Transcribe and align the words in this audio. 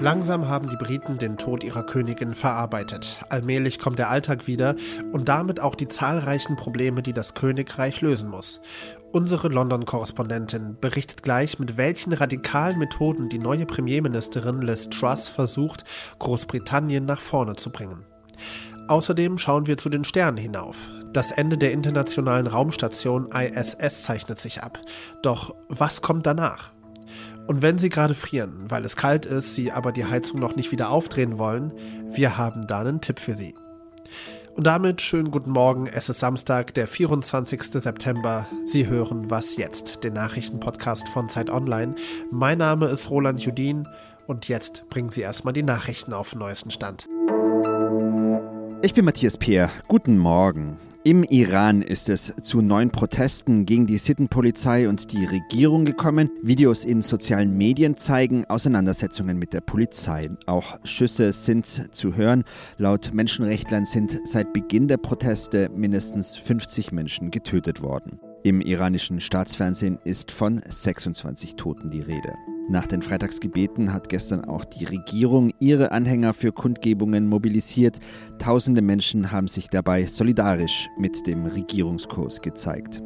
Langsam 0.00 0.48
haben 0.48 0.70
die 0.70 0.76
Briten 0.76 1.18
den 1.18 1.36
Tod 1.36 1.62
ihrer 1.62 1.82
Königin 1.82 2.34
verarbeitet. 2.34 3.20
Allmählich 3.28 3.78
kommt 3.78 3.98
der 3.98 4.08
Alltag 4.08 4.46
wieder 4.46 4.74
und 5.12 5.28
damit 5.28 5.60
auch 5.60 5.74
die 5.74 5.88
zahlreichen 5.88 6.56
Probleme, 6.56 7.02
die 7.02 7.12
das 7.12 7.34
Königreich 7.34 8.00
lösen 8.00 8.30
muss. 8.30 8.62
Unsere 9.12 9.48
London-Korrespondentin 9.48 10.78
berichtet 10.80 11.22
gleich, 11.22 11.58
mit 11.58 11.76
welchen 11.76 12.14
radikalen 12.14 12.78
Methoden 12.78 13.28
die 13.28 13.38
neue 13.38 13.66
Premierministerin 13.66 14.62
Liz 14.62 14.88
Truss 14.88 15.28
versucht, 15.28 15.84
Großbritannien 16.18 17.04
nach 17.04 17.20
vorne 17.20 17.56
zu 17.56 17.70
bringen. 17.70 18.06
Außerdem 18.88 19.36
schauen 19.36 19.66
wir 19.66 19.76
zu 19.76 19.90
den 19.90 20.04
Sternen 20.04 20.38
hinauf. 20.38 20.76
Das 21.12 21.30
Ende 21.30 21.58
der 21.58 21.72
internationalen 21.72 22.46
Raumstation 22.46 23.28
ISS 23.32 24.04
zeichnet 24.04 24.38
sich 24.38 24.62
ab. 24.62 24.80
Doch 25.22 25.54
was 25.68 26.00
kommt 26.00 26.24
danach? 26.24 26.72
Und 27.46 27.62
wenn 27.62 27.78
Sie 27.78 27.88
gerade 27.88 28.14
frieren, 28.14 28.66
weil 28.68 28.84
es 28.84 28.96
kalt 28.96 29.26
ist, 29.26 29.54
Sie 29.54 29.72
aber 29.72 29.92
die 29.92 30.04
Heizung 30.04 30.40
noch 30.40 30.56
nicht 30.56 30.70
wieder 30.72 30.90
aufdrehen 30.90 31.38
wollen, 31.38 31.72
wir 32.10 32.38
haben 32.38 32.66
da 32.66 32.80
einen 32.80 33.00
Tipp 33.00 33.18
für 33.18 33.34
Sie. 33.34 33.54
Und 34.56 34.66
damit 34.66 35.00
schönen 35.00 35.30
guten 35.30 35.50
Morgen. 35.50 35.86
Es 35.86 36.08
ist 36.08 36.20
Samstag, 36.20 36.74
der 36.74 36.86
24. 36.86 37.62
September. 37.62 38.46
Sie 38.64 38.86
hören 38.88 39.30
Was 39.30 39.56
jetzt, 39.56 40.04
den 40.04 40.14
Nachrichtenpodcast 40.14 41.08
von 41.08 41.28
Zeit 41.28 41.50
Online. 41.50 41.94
Mein 42.30 42.58
Name 42.58 42.86
ist 42.86 43.10
Roland 43.10 43.40
Judin 43.40 43.88
und 44.26 44.48
jetzt 44.48 44.88
bringen 44.90 45.10
Sie 45.10 45.22
erstmal 45.22 45.52
die 45.52 45.62
Nachrichten 45.62 46.12
auf 46.12 46.30
den 46.30 46.40
neuesten 46.40 46.70
Stand. 46.70 47.08
Ich 48.82 48.94
bin 48.94 49.04
Matthias 49.04 49.36
Peer. 49.36 49.70
Guten 49.88 50.16
Morgen. 50.16 50.78
Im 51.04 51.22
Iran 51.22 51.82
ist 51.82 52.08
es 52.08 52.34
zu 52.40 52.62
neuen 52.62 52.90
Protesten 52.90 53.66
gegen 53.66 53.86
die 53.86 53.98
Sittenpolizei 53.98 54.88
und 54.88 55.12
die 55.12 55.26
Regierung 55.26 55.84
gekommen. 55.84 56.30
Videos 56.40 56.86
in 56.86 57.02
sozialen 57.02 57.58
Medien 57.58 57.98
zeigen 57.98 58.46
Auseinandersetzungen 58.46 59.38
mit 59.38 59.52
der 59.52 59.60
Polizei. 59.60 60.30
Auch 60.46 60.78
Schüsse 60.84 61.32
sind 61.32 61.66
zu 61.94 62.16
hören. 62.16 62.44
Laut 62.78 63.12
Menschenrechtlern 63.12 63.84
sind 63.84 64.18
seit 64.24 64.54
Beginn 64.54 64.88
der 64.88 64.96
Proteste 64.96 65.68
mindestens 65.68 66.38
50 66.38 66.90
Menschen 66.90 67.30
getötet 67.30 67.82
worden. 67.82 68.18
Im 68.44 68.62
iranischen 68.62 69.20
Staatsfernsehen 69.20 69.98
ist 70.04 70.32
von 70.32 70.62
26 70.66 71.56
Toten 71.56 71.90
die 71.90 72.00
Rede. 72.00 72.32
Nach 72.70 72.86
den 72.86 73.02
Freitagsgebeten 73.02 73.92
hat 73.92 74.08
gestern 74.08 74.44
auch 74.44 74.64
die 74.64 74.84
Regierung 74.84 75.50
ihre 75.58 75.90
Anhänger 75.90 76.32
für 76.32 76.52
Kundgebungen 76.52 77.26
mobilisiert. 77.26 77.98
Tausende 78.38 78.80
Menschen 78.80 79.32
haben 79.32 79.48
sich 79.48 79.68
dabei 79.70 80.04
solidarisch 80.06 80.88
mit 80.96 81.26
dem 81.26 81.46
Regierungskurs 81.46 82.40
gezeigt. 82.40 83.02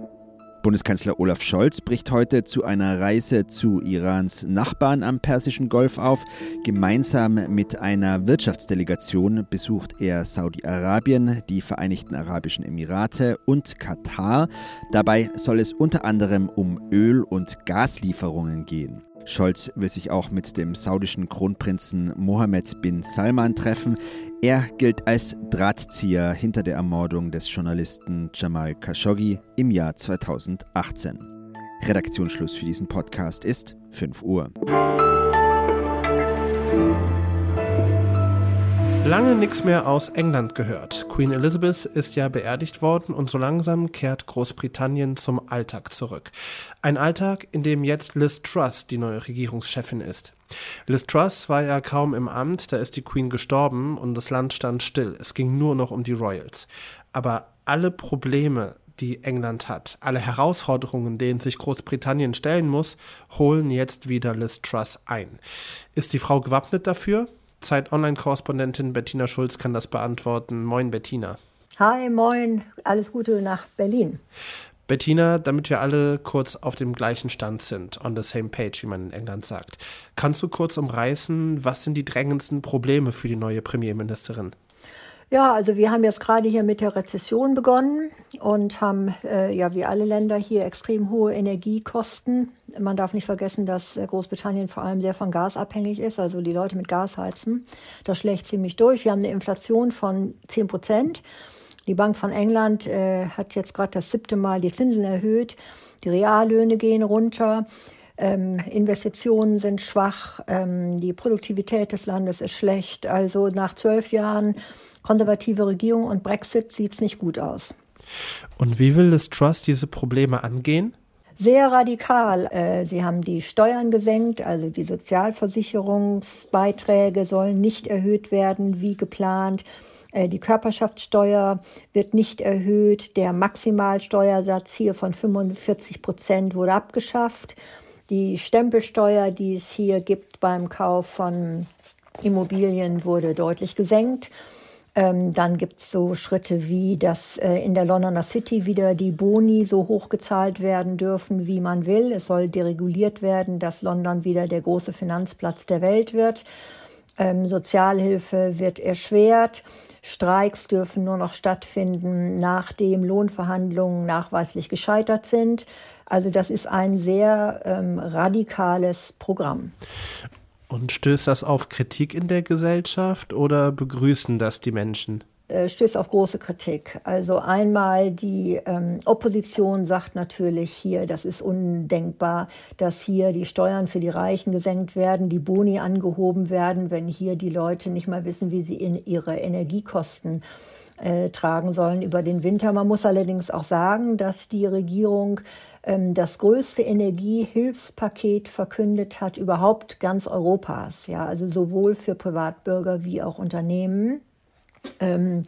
Bundeskanzler 0.63 1.19
Olaf 1.19 1.41
Scholz 1.41 1.81
bricht 1.81 2.11
heute 2.11 2.45
zu 2.45 2.65
einer 2.65 3.01
Reise 3.01 3.47
zu 3.47 3.81
Irans 3.81 4.43
Nachbarn 4.47 5.03
am 5.03 5.19
Persischen 5.21 5.71
Golf 5.71 5.97
auf. 5.97 6.23
Gemeinsam 6.65 7.41
mit 7.49 7.79
einer 7.79 8.27
Wirtschaftsdelegation 8.27 9.47
besucht 9.49 9.95
er 9.99 10.27
Saudi-Arabien, 10.27 11.41
die 11.49 11.63
Vereinigten 11.63 12.15
Arabischen 12.15 12.67
Emirate 12.67 13.39
und 13.47 13.81
Katar. 13.81 14.49
Dabei 14.93 15.31
soll 15.37 15.59
es 15.59 15.73
unter 15.73 16.05
anderem 16.05 16.51
um 16.51 16.79
Öl- 16.93 17.23
und 17.23 17.65
Gaslieferungen 17.65 18.67
gehen. 18.67 19.03
Scholz 19.27 19.71
will 19.75 19.89
sich 19.89 20.11
auch 20.11 20.31
mit 20.31 20.57
dem 20.59 20.75
saudischen 20.75 21.29
Kronprinzen 21.29 22.13
Mohammed 22.17 22.83
bin 22.83 23.03
Salman 23.03 23.55
treffen. 23.55 23.97
Er 24.43 24.69
gilt 24.77 25.07
als 25.07 25.37
Drahtzieher 25.51 26.33
hinter 26.33 26.63
der 26.63 26.77
Ermordung 26.77 27.31
des 27.31 27.53
Journalisten 27.53 28.31
Jamal 28.35 28.75
Khashoggi 28.75 29.39
im 29.57 29.71
Jahr 29.71 29.97
2018. 29.97 31.19
Redaktionsschluss 31.87 32.55
für 32.55 32.67
diesen 32.67 32.87
Podcast 32.87 33.45
ist 33.45 33.77
5 33.93 34.23
Uhr. 34.23 34.51
Lange 39.07 39.35
nichts 39.35 39.65
mehr 39.65 39.87
aus 39.87 40.09
England 40.09 40.55
gehört. 40.55 41.07
Queen 41.11 41.31
Elizabeth 41.31 41.85
ist 41.85 42.17
ja 42.17 42.31
beerdigt 42.31 42.81
worden 42.81 43.15
und 43.15 43.29
so 43.29 43.37
langsam 43.37 43.93
kehrt 43.93 44.25
Großbritannien 44.25 45.19
zum 45.19 45.47
Alltag 45.51 45.93
zurück. 45.93 46.33
Ein 46.81 46.97
Alltag, 46.97 47.47
in 47.53 47.63
dem 47.63 47.85
jetzt 47.85 48.15
Liz 48.15 48.41
Truss 48.41 48.87
die 48.87 48.97
neue 48.97 49.29
Regierungschefin 49.29 50.01
ist. 50.01 50.33
Liz 50.87 51.07
Truss 51.07 51.51
war 51.51 51.63
ja 51.63 51.83
kaum 51.83 52.15
im 52.15 52.29
Amt, 52.29 52.73
da 52.73 52.79
ist 52.79 52.97
die 52.97 53.03
Queen 53.03 53.29
gestorben 53.29 53.99
und 53.99 54.15
das 54.15 54.31
Land 54.31 54.55
stand 54.55 54.83
still. 54.83 55.15
Es 55.21 55.35
ging 55.35 55.59
nur 55.59 55.75
noch 55.75 55.91
um 55.91 56.03
die 56.03 56.15
Royals. 56.15 56.67
Aber 57.13 57.49
alle 57.67 57.91
Probleme, 57.91 58.75
die 59.01 59.23
England 59.23 59.69
hat, 59.69 59.99
alle 60.01 60.19
Herausforderungen, 60.19 61.19
denen 61.19 61.41
sich 61.41 61.59
Großbritannien 61.59 62.33
stellen 62.33 62.69
muss, 62.69 62.97
holen 63.33 63.69
jetzt 63.69 64.09
wieder 64.09 64.35
Liz 64.35 64.63
Truss 64.63 64.99
ein. 65.05 65.39
Ist 65.95 66.15
die 66.15 66.19
Frau 66.19 66.41
gewappnet 66.41 66.87
dafür? 66.87 67.29
Zeit-Online-Korrespondentin 67.65 68.93
Bettina 68.93 69.27
Schulz 69.27 69.59
kann 69.59 69.75
das 69.75 69.89
beantworten. 69.89 70.65
Moin, 70.65 70.93
Bettina. 70.93 71.37
Hi, 71.81 72.09
moin. 72.09 72.63
Alles 72.85 73.11
Gute 73.11 73.43
nach 73.43 73.67
Berlin. 73.77 74.21
Bettina, 74.87 75.39
damit 75.39 75.71
wir 75.71 75.81
alle 75.81 76.19
kurz 76.19 76.57
auf 76.57 76.75
dem 76.75 76.93
gleichen 76.93 77.31
Stand 77.31 77.63
sind, 77.63 78.05
on 78.05 78.15
the 78.15 78.23
same 78.23 78.51
page, 78.51 78.83
wie 78.83 78.87
man 78.87 79.07
in 79.07 79.13
England 79.13 79.47
sagt, 79.47 79.79
kannst 80.15 80.43
du 80.43 80.49
kurz 80.49 80.77
umreißen, 80.77 81.65
was 81.65 81.83
sind 81.83 81.95
die 81.95 82.05
drängendsten 82.05 82.61
Probleme 82.61 83.11
für 83.11 83.27
die 83.27 83.37
neue 83.37 83.63
Premierministerin? 83.63 84.53
Ja, 85.31 85.55
also 85.55 85.77
wir 85.77 85.91
haben 85.91 86.05
jetzt 86.05 86.21
gerade 86.21 86.49
hier 86.49 86.63
mit 86.63 86.81
der 86.81 86.95
Rezession 86.95 87.55
begonnen 87.55 88.11
und 88.41 88.81
haben 88.81 89.15
äh, 89.25 89.53
ja 89.53 89.75
wie 89.75 89.85
alle 89.85 90.05
Länder 90.05 90.37
hier 90.37 90.65
extrem 90.65 91.11
hohe 91.11 91.35
Energiekosten. 91.35 92.51
Man 92.79 92.97
darf 92.97 93.15
nicht 93.15 93.27
vergessen, 93.27 93.67
dass 93.67 93.97
äh, 93.97 94.07
Großbritannien 94.07 94.69
vor 94.69 94.83
allem 94.83 95.01
sehr 95.01 95.15
von 95.15 95.31
Gas 95.31 95.57
abhängig 95.57 96.01
ist, 96.01 96.19
also 96.19 96.41
die 96.41 96.53
Leute 96.53 96.77
mit 96.77 96.89
Gas 96.89 97.19
heizen. 97.19 97.67
Das 98.05 98.19
schlägt 98.19 98.47
ziemlich 98.47 98.77
durch. 98.77 99.05
Wir 99.05 99.13
haben 99.13 99.21
eine 99.21 99.31
Inflation 99.31 99.93
von 99.93 100.35
10 100.49 100.67
Prozent. 100.67 101.23
Die 101.87 101.95
Bank 101.95 102.17
von 102.17 102.33
England 102.33 102.87
äh, 102.87 103.27
hat 103.27 103.55
jetzt 103.55 103.75
gerade 103.75 103.93
das 103.93 104.11
siebte 104.11 104.37
Mal 104.37 104.61
die 104.61 104.73
Zinsen 104.73 105.05
erhöht. 105.05 105.57
Die 106.03 106.09
Reallöhne 106.09 106.77
gehen 106.77 107.03
runter. 107.03 107.67
Ähm, 108.17 108.61
Investitionen 108.71 109.59
sind 109.59 109.81
schwach, 109.81 110.41
ähm, 110.47 110.99
die 110.99 111.13
Produktivität 111.13 111.93
des 111.93 112.07
Landes 112.07 112.41
ist 112.41 112.53
schlecht. 112.53 113.07
Also 113.07 113.49
nach 113.49 113.75
zwölf 113.75 114.13
Jahren 114.13 114.55
konservative 115.03 115.67
Regierung 115.67 116.05
und 116.05 116.23
Brexit 116.23 116.73
sieht 116.73 116.95
es 116.95 117.01
nicht 117.01 117.19
gut 117.19 117.39
aus. 117.39 117.75
Und 118.59 118.79
wie 118.79 118.95
will 118.95 119.11
das 119.11 119.31
Trust 119.31 119.67
diese 119.67 119.87
Probleme 119.87 120.45
angehen? 120.45 120.95
Sehr 121.37 121.73
radikal. 121.73 122.47
Äh, 122.47 122.85
sie 122.85 123.05
haben 123.05 123.23
die 123.23 123.43
Steuern 123.43 123.91
gesenkt, 123.91 124.41
also 124.41 124.71
die 124.71 124.85
Sozialversicherungsbeiträge 124.85 127.27
sollen 127.27 127.61
nicht 127.61 127.89
erhöht 127.89 128.31
werden 128.31 128.81
wie 128.81 128.95
geplant. 128.95 129.65
Äh, 130.13 130.29
die 130.29 130.39
Körperschaftssteuer 130.39 131.59
wird 131.93 132.15
nicht 132.15 132.41
erhöht. 132.41 133.17
Der 133.17 133.33
Maximalsteuersatz 133.33 134.75
hier 134.75 134.95
von 134.95 135.13
45 135.13 136.03
Prozent 136.03 136.55
wurde 136.55 136.73
abgeschafft. 136.73 137.57
Die 138.11 138.39
Stempelsteuer, 138.39 139.33
die 139.33 139.57
es 139.57 139.71
hier 139.71 140.01
gibt 140.01 140.39
beim 140.39 140.69
Kauf 140.69 141.07
von 141.07 141.67
Immobilien, 142.23 143.05
wurde 143.05 143.35
deutlich 143.35 143.75
gesenkt. 143.75 144.31
Ähm, 144.97 145.35
dann 145.35 145.59
gibt 145.59 145.81
es 145.81 145.91
so 145.91 146.15
Schritte 146.15 146.69
wie, 146.69 146.97
dass 146.97 147.37
äh, 147.39 147.57
in 147.57 147.75
der 147.75 147.85
Londoner 147.85 148.23
City 148.23 148.65
wieder 148.65 148.95
die 148.95 149.11
Boni 149.11 149.65
so 149.65 149.89
hoch 149.89 150.09
gezahlt 150.09 150.61
werden 150.61 150.97
dürfen, 150.97 151.49
wie 151.49 151.61
man 151.61 151.87
will. 151.87 152.13
Es 152.13 152.27
soll 152.27 152.49
dereguliert 152.49 153.21
werden, 153.21 153.59
dass 153.59 153.83
London 153.83 154.25
wieder 154.25 154.47
der 154.47 154.61
große 154.61 154.93
Finanzplatz 154.93 155.67
der 155.67 155.81
Welt 155.81 156.15
wird. 156.15 156.45
Ähm, 157.19 157.49
Sozialhilfe 157.49 158.59
wird 158.61 158.79
erschwert. 158.79 159.65
Streiks 160.03 160.69
dürfen 160.69 161.05
nur 161.05 161.17
noch 161.17 161.35
stattfinden, 161.35 162.37
nachdem 162.37 163.03
Lohnverhandlungen 163.03 164.07
nachweislich 164.07 164.69
gescheitert 164.69 165.27
sind. 165.27 165.67
Also 166.07 166.31
das 166.31 166.51
ist 166.51 166.69
ein 166.69 166.99
sehr 166.99 167.63
ähm, 167.65 167.99
radikales 167.99 169.15
Programm. 169.19 169.73
Und 170.69 170.93
stößt 170.93 171.27
das 171.27 171.45
auf 171.45 171.69
Kritik 171.69 172.15
in 172.15 172.29
der 172.29 172.43
Gesellschaft 172.43 173.33
oder 173.33 173.71
begrüßen 173.73 174.39
das 174.39 174.61
die 174.61 174.73
Menschen? 174.73 175.23
Äh, 175.47 175.69
stößt 175.69 175.99
auf 175.99 176.09
große 176.09 176.39
Kritik. 176.39 176.99
Also 177.05 177.39
einmal 177.39 178.11
die 178.11 178.59
ähm, 178.65 179.01
Opposition 179.05 179.85
sagt 179.85 180.15
natürlich 180.15 180.73
hier, 180.73 181.07
das 181.07 181.27
ist 181.27 181.43
undenkbar, 181.43 182.49
dass 182.79 183.03
hier 183.03 183.31
die 183.33 183.45
Steuern 183.45 183.87
für 183.87 184.01
die 184.01 184.09
Reichen 184.09 184.53
gesenkt 184.53 184.97
werden, 184.97 185.29
die 185.29 185.39
Boni 185.39 185.79
angehoben 185.79 186.49
werden, 186.49 186.91
wenn 186.91 187.09
hier 187.09 187.37
die 187.37 187.51
Leute 187.51 187.91
nicht 187.91 188.09
mal 188.09 188.25
wissen, 188.25 188.51
wie 188.51 188.63
sie 188.63 188.77
in 188.77 189.05
ihre 189.05 189.37
Energiekosten 189.37 190.43
äh, 190.97 191.29
tragen 191.29 191.75
sollen 191.75 192.01
über 192.01 192.23
den 192.23 192.43
Winter. 192.43 192.73
Man 192.73 192.89
muss 192.89 193.05
allerdings 193.05 193.51
auch 193.51 193.65
sagen, 193.65 194.17
dass 194.17 194.49
die 194.49 194.65
Regierung 194.65 195.41
das 195.87 196.39
größte 196.39 196.83
Energiehilfspaket 196.83 198.49
verkündet 198.49 199.21
hat 199.21 199.37
überhaupt 199.37 200.01
ganz 200.01 200.27
Europas. 200.27 201.07
Ja, 201.07 201.27
also 201.27 201.49
sowohl 201.51 201.95
für 201.95 202.15
Privatbürger 202.15 203.05
wie 203.05 203.23
auch 203.23 203.39
Unternehmen. 203.39 204.21
Ähm, 205.01 205.43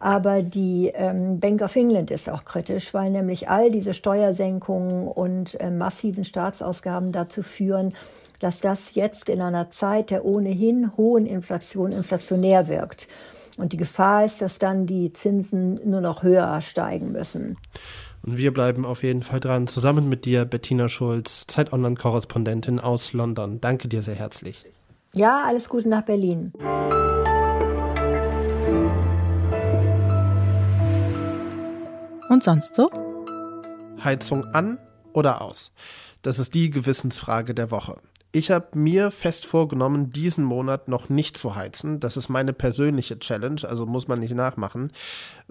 Aber 0.00 0.42
die 0.42 0.90
ähm, 0.94 1.40
Bank 1.40 1.62
of 1.62 1.76
England 1.76 2.10
ist 2.10 2.28
auch 2.28 2.44
kritisch, 2.44 2.92
weil 2.92 3.10
nämlich 3.10 3.48
all 3.48 3.70
diese 3.70 3.94
Steuersenkungen 3.94 5.08
und 5.08 5.58
äh, 5.60 5.70
massiven 5.70 6.24
Staatsausgaben 6.24 7.12
dazu 7.12 7.42
führen, 7.42 7.94
dass 8.40 8.60
das 8.60 8.94
jetzt 8.94 9.28
in 9.28 9.40
einer 9.40 9.70
Zeit 9.70 10.10
der 10.10 10.24
ohnehin 10.24 10.96
hohen 10.96 11.24
Inflation 11.26 11.92
inflationär 11.92 12.68
wirkt. 12.68 13.08
Und 13.56 13.72
die 13.72 13.76
Gefahr 13.78 14.24
ist, 14.24 14.42
dass 14.42 14.58
dann 14.58 14.86
die 14.86 15.12
Zinsen 15.12 15.80
nur 15.88 16.00
noch 16.00 16.22
höher 16.22 16.60
steigen 16.60 17.12
müssen. 17.12 17.56
Und 18.26 18.38
wir 18.38 18.54
bleiben 18.54 18.86
auf 18.86 19.02
jeden 19.02 19.22
Fall 19.22 19.38
dran, 19.38 19.66
zusammen 19.66 20.08
mit 20.08 20.24
dir, 20.24 20.46
Bettina 20.46 20.88
Schulz, 20.88 21.46
Zeit 21.46 21.74
Online-Korrespondentin 21.74 22.80
aus 22.80 23.12
London. 23.12 23.60
Danke 23.60 23.86
dir 23.86 24.00
sehr 24.00 24.14
herzlich. 24.14 24.64
Ja, 25.12 25.44
alles 25.44 25.68
Gute 25.68 25.90
nach 25.90 26.04
Berlin. 26.06 26.52
Und 32.30 32.42
sonst 32.42 32.74
so? 32.74 32.90
Heizung 34.02 34.46
an 34.46 34.78
oder 35.12 35.42
aus? 35.42 35.72
Das 36.22 36.38
ist 36.38 36.54
die 36.54 36.70
Gewissensfrage 36.70 37.54
der 37.54 37.70
Woche. 37.70 37.98
Ich 38.36 38.50
habe 38.50 38.76
mir 38.76 39.12
fest 39.12 39.46
vorgenommen, 39.46 40.10
diesen 40.10 40.42
Monat 40.42 40.88
noch 40.88 41.08
nicht 41.08 41.38
zu 41.38 41.54
heizen. 41.54 42.00
Das 42.00 42.16
ist 42.16 42.28
meine 42.28 42.52
persönliche 42.52 43.16
Challenge, 43.20 43.60
also 43.62 43.86
muss 43.86 44.08
man 44.08 44.18
nicht 44.18 44.34
nachmachen. 44.34 44.90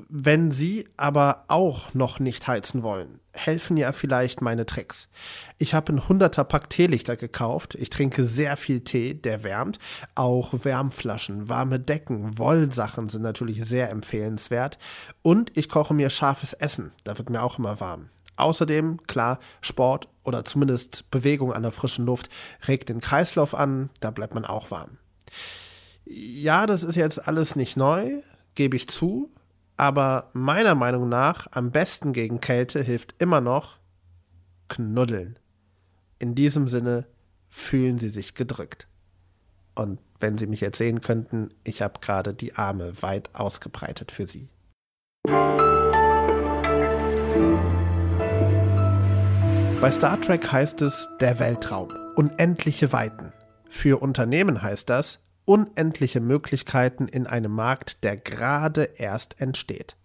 Wenn 0.09 0.51
Sie 0.51 0.89
aber 0.97 1.45
auch 1.47 1.93
noch 1.93 2.19
nicht 2.19 2.45
heizen 2.45 2.83
wollen, 2.83 3.21
helfen 3.31 3.77
ja 3.77 3.93
vielleicht 3.93 4.41
meine 4.41 4.65
Tricks. 4.65 5.07
Ich 5.59 5.73
habe 5.73 5.93
einen 5.93 6.01
100er 6.01 6.43
Pack 6.43 6.69
Teelichter 6.69 7.15
gekauft. 7.15 7.75
Ich 7.75 7.89
trinke 7.89 8.25
sehr 8.25 8.57
viel 8.57 8.81
Tee, 8.81 9.13
der 9.13 9.45
wärmt. 9.45 9.79
Auch 10.13 10.53
Wärmflaschen, 10.65 11.47
warme 11.47 11.79
Decken, 11.79 12.37
Wollsachen 12.37 13.07
sind 13.07 13.21
natürlich 13.21 13.63
sehr 13.63 13.91
empfehlenswert. 13.91 14.77
Und 15.21 15.57
ich 15.57 15.69
koche 15.69 15.93
mir 15.93 16.09
scharfes 16.09 16.51
Essen. 16.51 16.91
Da 17.05 17.17
wird 17.17 17.29
mir 17.29 17.43
auch 17.43 17.59
immer 17.59 17.79
warm. 17.79 18.09
Außerdem, 18.35 19.05
klar, 19.07 19.39
Sport 19.61 20.07
oder 20.23 20.45
zumindest 20.45 21.09
Bewegung 21.11 21.53
an 21.53 21.63
der 21.63 21.71
frischen 21.71 22.05
Luft 22.05 22.29
regt 22.67 22.89
den 22.89 23.01
Kreislauf 23.01 23.53
an, 23.53 23.89
da 23.99 24.11
bleibt 24.11 24.33
man 24.33 24.45
auch 24.45 24.71
warm. 24.71 24.97
Ja, 26.05 26.65
das 26.65 26.83
ist 26.83 26.95
jetzt 26.95 27.27
alles 27.27 27.55
nicht 27.55 27.77
neu, 27.77 28.21
gebe 28.55 28.75
ich 28.75 28.89
zu, 28.89 29.29
aber 29.77 30.29
meiner 30.33 30.75
Meinung 30.75 31.09
nach 31.09 31.47
am 31.51 31.71
besten 31.71 32.13
gegen 32.13 32.41
Kälte 32.41 32.81
hilft 32.81 33.15
immer 33.19 33.41
noch 33.41 33.77
Knuddeln. 34.67 35.37
In 36.19 36.35
diesem 36.35 36.67
Sinne 36.67 37.05
fühlen 37.49 37.99
Sie 37.99 38.09
sich 38.09 38.33
gedrückt. 38.33 38.87
Und 39.75 39.99
wenn 40.19 40.37
Sie 40.37 40.47
mich 40.47 40.61
jetzt 40.61 40.77
sehen 40.77 41.01
könnten, 41.01 41.49
ich 41.63 41.81
habe 41.81 41.99
gerade 41.99 42.33
die 42.33 42.55
Arme 42.55 43.01
weit 43.01 43.33
ausgebreitet 43.35 44.11
für 44.11 44.27
Sie. 44.27 44.49
Bei 49.83 49.91
Star 49.91 50.21
Trek 50.21 50.49
heißt 50.49 50.81
es 50.81 51.09
der 51.19 51.39
Weltraum, 51.39 51.89
unendliche 52.15 52.93
Weiten. 52.93 53.33
Für 53.67 54.01
Unternehmen 54.01 54.61
heißt 54.61 54.89
das 54.89 55.19
unendliche 55.43 56.21
Möglichkeiten 56.21 57.09
in 57.09 57.27
einem 57.27 57.51
Markt, 57.51 58.05
der 58.05 58.15
gerade 58.15 58.83
erst 58.95 59.41
entsteht. 59.41 59.97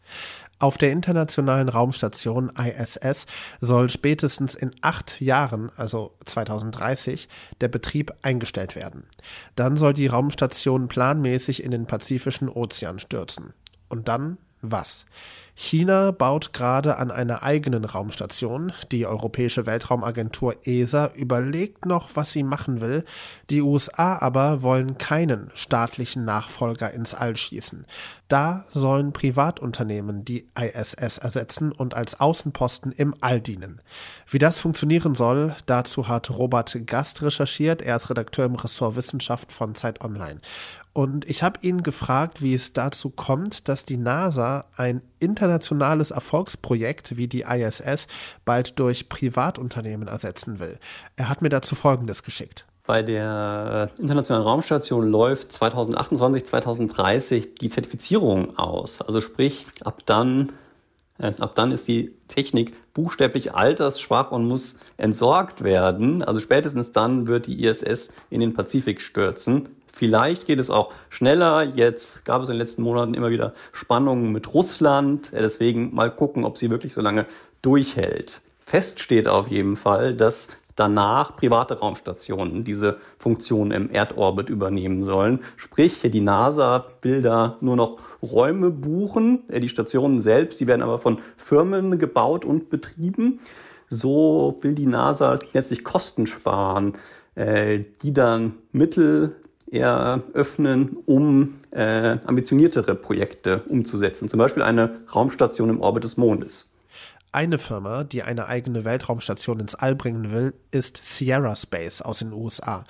Auf 0.59 0.79
der 0.79 0.91
internationalen 0.91 1.69
Raumstation 1.69 2.51
ISS 2.59 3.27
soll 3.61 3.89
spätestens 3.89 4.57
in 4.57 4.75
acht 4.81 5.21
Jahren, 5.21 5.71
also 5.77 6.17
2030, 6.25 7.29
der 7.61 7.69
Betrieb 7.69 8.13
eingestellt 8.23 8.75
werden. 8.75 9.07
Dann 9.55 9.77
soll 9.77 9.93
die 9.93 10.09
Raumstation 10.09 10.89
planmäßig 10.89 11.63
in 11.63 11.71
den 11.71 11.87
Pazifischen 11.87 12.49
Ozean 12.49 12.99
stürzen. 12.99 13.55
Und 13.89 14.09
dann 14.09 14.39
was? 14.61 15.07
China 15.61 16.13
baut 16.13 16.53
gerade 16.53 16.99
an 16.99 17.11
einer 17.11 17.43
eigenen 17.43 17.85
Raumstation. 17.85 18.73
Die 18.93 19.07
Europäische 19.07 19.67
Weltraumagentur 19.67 20.55
ESA 20.63 21.11
überlegt 21.17 21.85
noch, 21.85 22.11
was 22.15 22.31
sie 22.31 22.45
machen 22.45 22.81
will. 22.81 23.05
Die 23.51 23.61
USA 23.61 24.19
aber 24.19 24.63
wollen 24.63 24.99
keinen 24.99 25.51
staatlichen 25.55 26.25
Nachfolger 26.25 26.93
ins 26.95 27.13
All 27.13 27.37
schießen. 27.37 27.87
Da 28.29 28.67
sollen 28.73 29.13
Privatunternehmen 29.13 30.25
die 30.25 30.47
ISS 30.57 31.19
ersetzen 31.19 31.73
und 31.73 31.93
als 31.95 32.21
Außenposten 32.21 32.93
im 32.93 33.17
All 33.21 33.41
dienen. 33.41 33.81
Wie 34.29 34.39
das 34.39 34.61
funktionieren 34.61 35.17
soll, 35.17 35.57
dazu 35.67 36.07
hat 36.07 36.31
Robert 36.31 36.87
Gast 36.87 37.21
recherchiert. 37.23 37.83
Er 37.83 37.97
ist 37.97 38.11
Redakteur 38.11 38.45
im 38.45 38.55
Ressort 38.55 38.95
Wissenschaft 38.95 39.51
von 39.51 39.75
Zeit 39.75 40.05
Online. 40.05 40.41
Und 40.99 41.31
ich 41.31 41.45
habe 41.45 41.61
ihn 41.63 41.85
gefragt, 41.85 42.43
wie 42.43 42.55
es 42.55 42.73
dazu 42.73 43.11
kommt, 43.11 43.69
dass 43.69 43.85
die 43.85 43.97
NASA 43.97 44.65
ein 44.77 45.01
internationales 45.21 46.11
Erfolgsprojekt 46.11 47.17
wie 47.17 47.29
die 47.29 47.43
ISS 47.43 48.09
bald 48.45 48.79
durch 48.79 49.09
Privatunternehmen 49.09 50.09
ersetzen 50.09 50.59
will. 50.59 50.79
Er 51.17 51.29
hat 51.29 51.43
mir 51.43 51.49
dazu 51.49 51.75
Folgendes 51.75 52.23
geschickt. 52.23 52.67
Bei 52.89 53.03
der 53.03 53.91
Internationalen 53.99 54.47
Raumstation 54.47 55.11
läuft 55.11 55.53
2028, 55.53 56.47
2030 56.47 57.55
die 57.57 57.69
Zertifizierung 57.69 58.57
aus. 58.57 59.03
Also 59.03 59.21
sprich, 59.21 59.67
ab 59.85 60.01
dann, 60.07 60.55
äh, 61.19 61.33
ab 61.39 61.55
dann 61.55 61.71
ist 61.71 61.87
die 61.87 62.15
Technik 62.29 62.73
buchstäblich 62.95 63.55
altersschwach 63.55 64.31
und 64.31 64.49
muss 64.49 64.77
entsorgt 64.97 65.63
werden. 65.63 66.23
Also 66.23 66.41
spätestens 66.41 66.93
dann 66.93 67.27
wird 67.27 67.47
die 67.47 67.63
ISS 67.63 68.15
in 68.31 68.41
den 68.41 68.55
Pazifik 68.55 69.03
stürzen. 69.03 69.69
Vielleicht 69.99 70.47
geht 70.47 70.61
es 70.61 70.71
auch 70.71 70.93
schneller. 71.11 71.65
Jetzt 71.65 72.25
gab 72.25 72.41
es 72.41 72.49
in 72.49 72.55
den 72.55 72.61
letzten 72.61 72.83
Monaten 72.83 73.15
immer 73.15 73.31
wieder 73.31 73.53
Spannungen 73.73 74.31
mit 74.31 74.55
Russland. 74.55 75.33
Deswegen 75.33 75.93
mal 75.93 76.09
gucken, 76.09 76.45
ob 76.45 76.57
sie 76.57 76.71
wirklich 76.71 76.95
so 76.95 77.01
lange 77.01 77.27
durchhält. 77.63 78.43
Fest 78.61 79.01
steht 79.01 79.27
auf 79.27 79.49
jeden 79.49 79.75
Fall, 79.75 80.15
dass 80.15 80.47
danach 80.77 81.35
private 81.35 81.81
Raumstationen 81.81 82.63
diese 82.63 82.99
Funktion 83.19 83.73
im 83.73 83.91
Erdorbit 83.91 84.51
übernehmen 84.51 85.03
sollen. 85.03 85.41
Sprich, 85.57 86.03
die 86.03 86.21
NASA 86.21 86.87
will 87.01 87.21
da 87.21 87.57
nur 87.61 87.75
noch 87.75 87.99
Räume 88.23 88.71
buchen. 88.71 89.43
Die 89.49 89.69
Stationen 89.69 90.21
selbst, 90.21 90.61
die 90.61 90.69
werden 90.69 90.83
aber 90.83 91.01
von 91.01 91.19
Firmen 91.37 91.99
gebaut 91.99 92.45
und 92.45 92.71
betrieben. 92.71 93.41
So 93.89 94.59
will 94.61 94.77
die 94.77 94.87
NASA 94.87 95.41
letztlich 95.53 95.83
Kosten 95.83 96.29
sparen, 96.29 96.93
äh, 97.35 97.81
die 98.03 98.13
dann 98.13 98.55
Mittel 98.71 99.35
eher 99.71 100.23
öffnen, 100.35 100.97
um 101.07 101.55
äh, 101.71 102.19
ambitioniertere 102.25 102.95
Projekte 102.95 103.63
umzusetzen. 103.69 104.29
Zum 104.29 104.39
Beispiel 104.39 104.63
eine 104.63 104.95
Raumstation 105.15 105.71
im 105.71 105.81
Orbit 105.81 106.05
des 106.05 106.17
Mondes. 106.17 106.71
Eine 107.31 107.59
Firma, 107.59 108.05
die 108.05 108.23
eine 108.23 108.47
eigene 108.47 108.87
Weltraumstation 108.87 109.61
ins 109.61 109.75
All 109.75 109.95
bringen 109.95 110.33
will, 110.33 110.55
ist 110.71 111.01
Sierra 111.03 111.55
Space 111.55 112.01
aus 112.01 112.21
den 112.21 112.33
USA. 112.33 112.85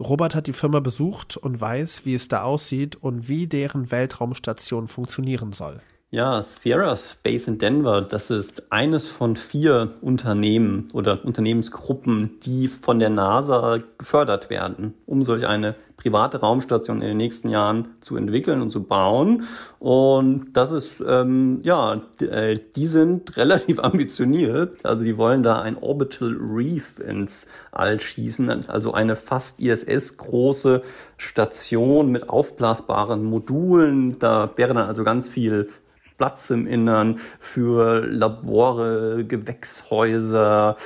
Robert 0.00 0.34
hat 0.34 0.46
die 0.46 0.54
Firma 0.54 0.80
besucht 0.80 1.36
und 1.36 1.60
weiß, 1.60 2.06
wie 2.06 2.14
es 2.14 2.26
da 2.26 2.42
aussieht 2.42 2.96
und 2.96 3.28
wie 3.28 3.46
deren 3.46 3.90
Weltraumstation 3.90 4.88
funktionieren 4.88 5.52
soll. 5.52 5.82
Ja, 6.14 6.42
Sierra 6.42 6.94
Space 6.98 7.48
in 7.48 7.56
Denver, 7.56 8.02
das 8.02 8.28
ist 8.28 8.70
eines 8.70 9.06
von 9.06 9.34
vier 9.34 9.94
Unternehmen 10.02 10.88
oder 10.92 11.24
Unternehmensgruppen, 11.24 12.38
die 12.42 12.68
von 12.68 12.98
der 12.98 13.08
NASA 13.08 13.78
gefördert 13.96 14.50
werden, 14.50 14.92
um 15.06 15.22
solch 15.22 15.46
eine 15.46 15.74
private 15.96 16.40
Raumstation 16.40 17.00
in 17.00 17.08
den 17.08 17.16
nächsten 17.16 17.48
Jahren 17.48 17.94
zu 18.00 18.16
entwickeln 18.16 18.60
und 18.60 18.70
zu 18.70 18.82
bauen. 18.82 19.44
Und 19.78 20.52
das 20.52 20.72
ist, 20.72 21.02
ähm, 21.06 21.60
ja, 21.62 21.94
äh, 22.20 22.58
die 22.76 22.86
sind 22.86 23.36
relativ 23.36 23.78
ambitioniert. 23.78 24.84
Also 24.84 25.04
die 25.04 25.16
wollen 25.16 25.42
da 25.42 25.62
ein 25.62 25.78
Orbital 25.78 26.36
Reef 26.38 26.98
ins 26.98 27.46
All 27.70 28.00
schießen, 28.00 28.68
also 28.68 28.92
eine 28.92 29.16
fast 29.16 29.60
ISS-große 29.60 30.82
Station 31.16 32.10
mit 32.10 32.28
aufblasbaren 32.28 33.24
Modulen. 33.24 34.18
Da 34.18 34.50
wäre 34.56 34.74
dann 34.74 34.88
also 34.88 35.04
ganz 35.04 35.28
viel 35.28 35.70
Platz 36.18 36.50
im 36.50 36.66
Innern 36.66 37.18
für 37.40 38.00
Labore, 38.06 39.24
Gewächshäuser, 39.24 40.76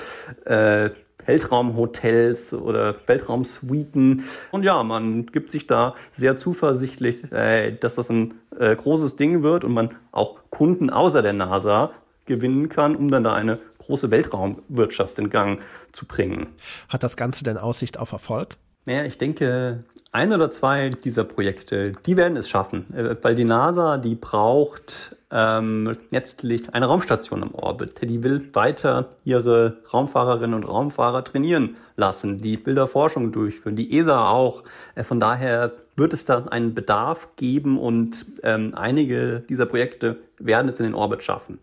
äh, 0.44 0.90
Weltraumhotels 1.26 2.52
oder 2.54 2.94
Weltraumsuiten. 3.06 4.22
Und 4.52 4.62
ja, 4.62 4.82
man 4.82 5.26
gibt 5.26 5.50
sich 5.50 5.66
da 5.66 5.94
sehr 6.12 6.36
zuversichtlich, 6.36 7.30
äh, 7.32 7.72
dass 7.72 7.96
das 7.96 8.10
ein 8.10 8.34
äh, 8.58 8.74
großes 8.74 9.16
Ding 9.16 9.42
wird 9.42 9.64
und 9.64 9.72
man 9.72 9.90
auch 10.12 10.40
Kunden 10.50 10.90
außer 10.90 11.22
der 11.22 11.32
NASA 11.32 11.90
gewinnen 12.26 12.68
kann, 12.68 12.96
um 12.96 13.10
dann 13.10 13.24
da 13.24 13.34
eine 13.34 13.58
große 13.78 14.10
Weltraumwirtschaft 14.10 15.18
in 15.18 15.30
Gang 15.30 15.60
zu 15.92 16.06
bringen. 16.06 16.48
Hat 16.88 17.02
das 17.02 17.16
Ganze 17.16 17.44
denn 17.44 17.56
Aussicht 17.56 17.98
auf 17.98 18.12
Erfolg? 18.12 18.56
Naja, 18.86 19.04
ich 19.04 19.18
denke, 19.18 19.84
ein 20.12 20.32
oder 20.32 20.50
zwei 20.50 20.88
dieser 20.88 21.24
Projekte, 21.24 21.92
die 22.06 22.16
werden 22.16 22.36
es 22.36 22.48
schaffen, 22.48 22.86
äh, 22.94 23.16
weil 23.20 23.34
die 23.34 23.44
NASA, 23.44 23.98
die 23.98 24.14
braucht 24.14 25.16
ähm, 25.30 25.92
letztlich 26.10 26.72
eine 26.72 26.86
Raumstation 26.86 27.42
im 27.42 27.54
Orbit. 27.54 28.00
Die 28.00 28.22
will 28.22 28.48
weiter 28.54 29.10
ihre 29.24 29.78
Raumfahrerinnen 29.92 30.54
und 30.54 30.64
Raumfahrer 30.64 31.24
trainieren 31.24 31.76
lassen, 31.96 32.38
die 32.38 32.56
Bilderforschung 32.56 33.32
durchführen, 33.32 33.74
die 33.74 33.98
ESA 33.98 34.30
auch. 34.30 34.62
Äh, 34.94 35.02
von 35.02 35.18
daher 35.18 35.72
wird 35.96 36.12
es 36.12 36.24
da 36.24 36.44
einen 36.44 36.74
Bedarf 36.74 37.28
geben 37.36 37.78
und 37.78 38.24
ähm, 38.44 38.72
einige 38.76 39.40
dieser 39.40 39.66
Projekte 39.66 40.16
werden 40.38 40.68
es 40.68 40.78
in 40.78 40.86
den 40.86 40.94
Orbit 40.94 41.24
schaffen. 41.24 41.58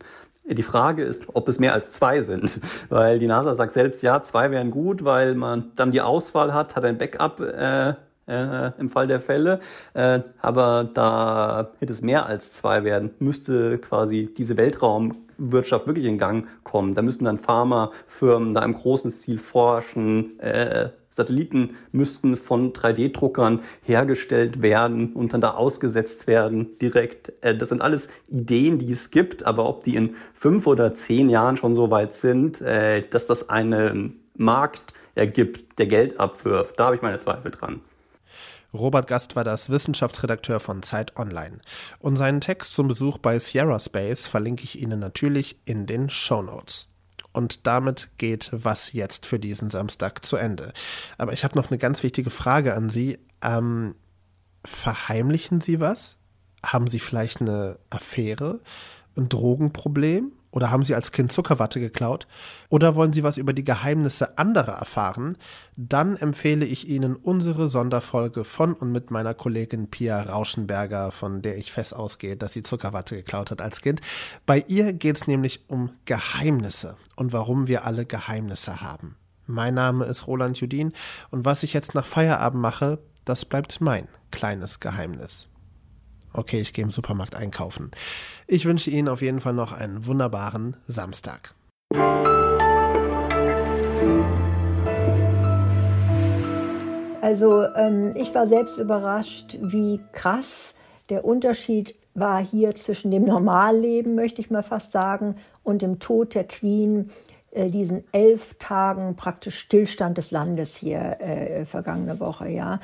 Die 0.46 0.64
Frage 0.64 1.04
ist, 1.04 1.24
ob 1.34 1.48
es 1.48 1.60
mehr 1.60 1.74
als 1.74 1.92
zwei 1.92 2.22
sind, 2.22 2.60
weil 2.90 3.20
die 3.20 3.28
NASA 3.28 3.56
sagt 3.56 3.74
selbst, 3.74 4.02
ja, 4.04 4.22
zwei 4.24 4.52
wären 4.52 4.72
gut, 4.72 5.06
weil 5.06 5.36
man 5.36 5.72
dann 5.76 5.92
die 5.92 6.02
Auswahl 6.02 6.54
hat, 6.54 6.76
hat 6.76 6.84
ein 6.84 6.98
Backup 6.98 7.40
äh, 7.40 7.94
äh, 8.28 8.72
im 8.78 8.90
Fall 8.90 9.08
der 9.08 9.20
Fälle. 9.20 9.60
Äh, 9.94 10.22
aber 10.42 10.90
da 10.94 11.72
hätte 11.80 11.94
es 11.94 12.02
mehr 12.02 12.26
als 12.26 12.52
zwei 12.52 12.84
werden, 12.84 13.12
müsste 13.20 13.78
quasi 13.80 14.34
diese 14.36 14.58
Weltraumwirtschaft 14.58 15.88
wirklich 15.88 16.06
in 16.06 16.18
Gang 16.18 16.48
kommen. 16.64 16.94
Da 16.94 17.02
müssten 17.02 17.26
dann 17.26 17.38
Pharmafirmen 17.38 18.54
da 18.54 18.64
im 18.64 18.74
großen 18.74 19.12
Stil 19.12 19.40
forschen, 19.40 20.40
äh, 20.40 20.90
Satelliten 21.16 21.76
müssten 21.92 22.36
von 22.36 22.74
3D-Druckern 22.74 23.62
hergestellt 23.84 24.62
werden 24.62 25.14
und 25.14 25.34
dann 25.34 25.42
da 25.42 25.52
ausgesetzt 25.52 26.28
werden 26.28 26.78
direkt. 26.80 27.34
Äh, 27.42 27.56
das 27.56 27.70
sind 27.70 27.82
alles 27.82 28.10
Ideen, 28.28 28.80
die 28.80 28.92
es 28.92 29.12
gibt, 29.12 29.46
aber 29.46 29.68
ob 29.68 29.84
die 29.84 29.96
in 29.96 30.16
fünf 30.34 30.68
oder 30.68 30.94
zehn 30.94 31.30
Jahren 31.30 31.58
schon 31.58 31.76
so 31.76 31.92
weit 31.92 32.14
sind, 32.14 32.62
äh, 32.62 33.08
dass 33.08 33.28
das 33.28 33.50
einen 33.50 34.18
Markt 34.36 34.94
ergibt, 35.16 35.80
der 35.80 35.86
Geld 35.88 36.20
abwirft, 36.20 36.80
da 36.80 36.86
habe 36.86 36.96
ich 36.96 37.02
meine 37.02 37.20
Zweifel 37.20 37.52
dran. 37.52 37.82
Robert 38.74 39.06
Gast 39.06 39.36
war 39.36 39.44
das 39.44 39.70
Wissenschaftsredakteur 39.70 40.60
von 40.60 40.82
Zeit 40.82 41.16
Online. 41.18 41.60
Und 42.00 42.16
seinen 42.16 42.42
Text 42.42 42.74
zum 42.74 42.88
Besuch 42.88 43.20
bei 43.20 43.38
Sierra 43.38 43.80
Space 43.80 44.26
verlinke 44.26 44.64
ich 44.64 44.82
Ihnen 44.82 45.00
natürlich 45.00 45.60
in 45.66 45.86
den 45.86 46.10
Show 46.10 46.42
Notes. 46.42 46.93
Und 47.34 47.66
damit 47.68 48.12
geht 48.18 48.50
was 48.52 48.94
jetzt 48.94 49.26
für 49.26 49.40
diesen 49.40 49.70
Samstag 49.70 50.24
zu 50.24 50.38
Ende. 50.38 50.72
Aber 51.18 51.34
ich 51.34 51.44
habe 51.44 51.58
noch 51.58 51.70
eine 51.70 51.80
ganz 51.80 52.04
wichtige 52.04 52.30
Frage 52.30 52.76
an 52.76 52.90
Sie. 52.90 53.20
Ähm, 53.42 53.96
verheimlichen 54.64 55.60
Sie 55.60 55.80
was? 55.80 56.18
Haben 56.66 56.88
Sie 56.88 57.00
vielleicht 57.00 57.42
eine 57.42 57.80
Affäre, 57.90 58.62
ein 59.18 59.30
Drogenproblem? 59.30 60.32
Oder 60.54 60.70
haben 60.70 60.84
Sie 60.84 60.94
als 60.94 61.12
Kind 61.12 61.32
Zuckerwatte 61.32 61.80
geklaut? 61.80 62.28
Oder 62.70 62.94
wollen 62.94 63.12
Sie 63.12 63.24
was 63.24 63.38
über 63.38 63.54
die 63.54 63.64
Geheimnisse 63.64 64.38
anderer 64.38 64.74
erfahren? 64.74 65.36
Dann 65.76 66.16
empfehle 66.16 66.64
ich 66.64 66.88
Ihnen 66.88 67.16
unsere 67.16 67.68
Sonderfolge 67.68 68.46
von 68.46 68.74
und 68.76 68.92
mit 68.92 69.10
meiner 69.10 69.34
Kollegin 69.34 69.90
Pia 69.90 70.22
Rauschenberger, 70.22 71.12
von 71.12 71.42
der 71.42 71.58
ich 71.58 71.72
fest 71.72 71.96
ausgehe, 71.96 72.38
dass 72.38 72.54
sie 72.54 72.62
Zuckerwatte 72.62 73.16
geklaut 73.16 73.50
hat 73.50 73.64
als 73.64 73.82
Kind. 73.82 74.02
Bei 74.46 74.64
ihr 74.68 74.94
geht 74.94 75.16
es 75.16 75.26
nämlich 75.26 75.68
um 75.70 75.90
Geheimnisse 76.06 76.98
und 77.16 77.34
warum 77.34 77.68
wir 77.68 77.84
alle 77.86 78.06
Geheimnisse 78.06 78.80
haben. 78.80 79.16
Mein 79.48 79.74
Name 79.74 80.06
ist 80.06 80.28
Roland 80.28 80.60
Judin 80.60 80.94
und 81.32 81.46
was 81.46 81.64
ich 81.64 81.74
jetzt 81.74 81.96
nach 81.96 82.06
Feierabend 82.06 82.62
mache, 82.62 83.00
das 83.26 83.44
bleibt 83.44 83.82
mein 83.82 84.08
kleines 84.30 84.80
Geheimnis. 84.80 85.50
Okay, 86.34 86.60
ich 86.60 86.74
gehe 86.74 86.84
im 86.84 86.92
Supermarkt 86.92 87.36
einkaufen. 87.36 87.92
Ich 88.48 88.66
wünsche 88.66 88.90
Ihnen 88.90 89.08
auf 89.08 89.22
jeden 89.22 89.40
Fall 89.40 89.54
noch 89.54 89.72
einen 89.72 90.06
wunderbaren 90.08 90.76
Samstag. 90.88 91.54
Also 97.22 97.64
ähm, 97.76 98.14
ich 98.16 98.36
war 98.36 98.48
selbst 98.48 98.78
überrascht, 98.78 99.58
wie 99.62 100.02
krass 100.12 100.76
der 101.10 101.24
Unterschied 101.24 101.96
war 102.16 102.44
hier 102.44 102.76
zwischen 102.76 103.12
dem 103.12 103.26
Normalleben, 103.26 104.16
möchte 104.16 104.42
ich 104.42 104.52
mal 104.52 104.64
fast 104.64 104.92
sagen, 104.92 105.36
und 105.64 105.82
dem 105.82 106.00
Tod 106.00 106.36
der 106.36 106.44
Queen, 106.44 107.10
äh, 107.52 107.70
diesen 107.70 108.04
elf 108.12 108.56
Tagen 108.60 109.16
praktisch 109.16 109.60
Stillstand 109.60 110.18
des 110.18 110.32
Landes 110.32 110.76
hier 110.76 111.20
äh, 111.22 111.66
vergangene 111.66 112.20
Woche, 112.20 112.50
ja. 112.50 112.80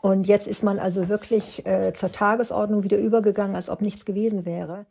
Und 0.00 0.26
jetzt 0.26 0.46
ist 0.46 0.62
man 0.62 0.78
also 0.78 1.08
wirklich 1.08 1.66
äh, 1.66 1.92
zur 1.92 2.10
Tagesordnung 2.10 2.82
wieder 2.82 2.96
übergegangen, 2.96 3.54
als 3.54 3.68
ob 3.68 3.82
nichts 3.82 4.04
gewesen 4.06 4.46
wäre. 4.46 4.86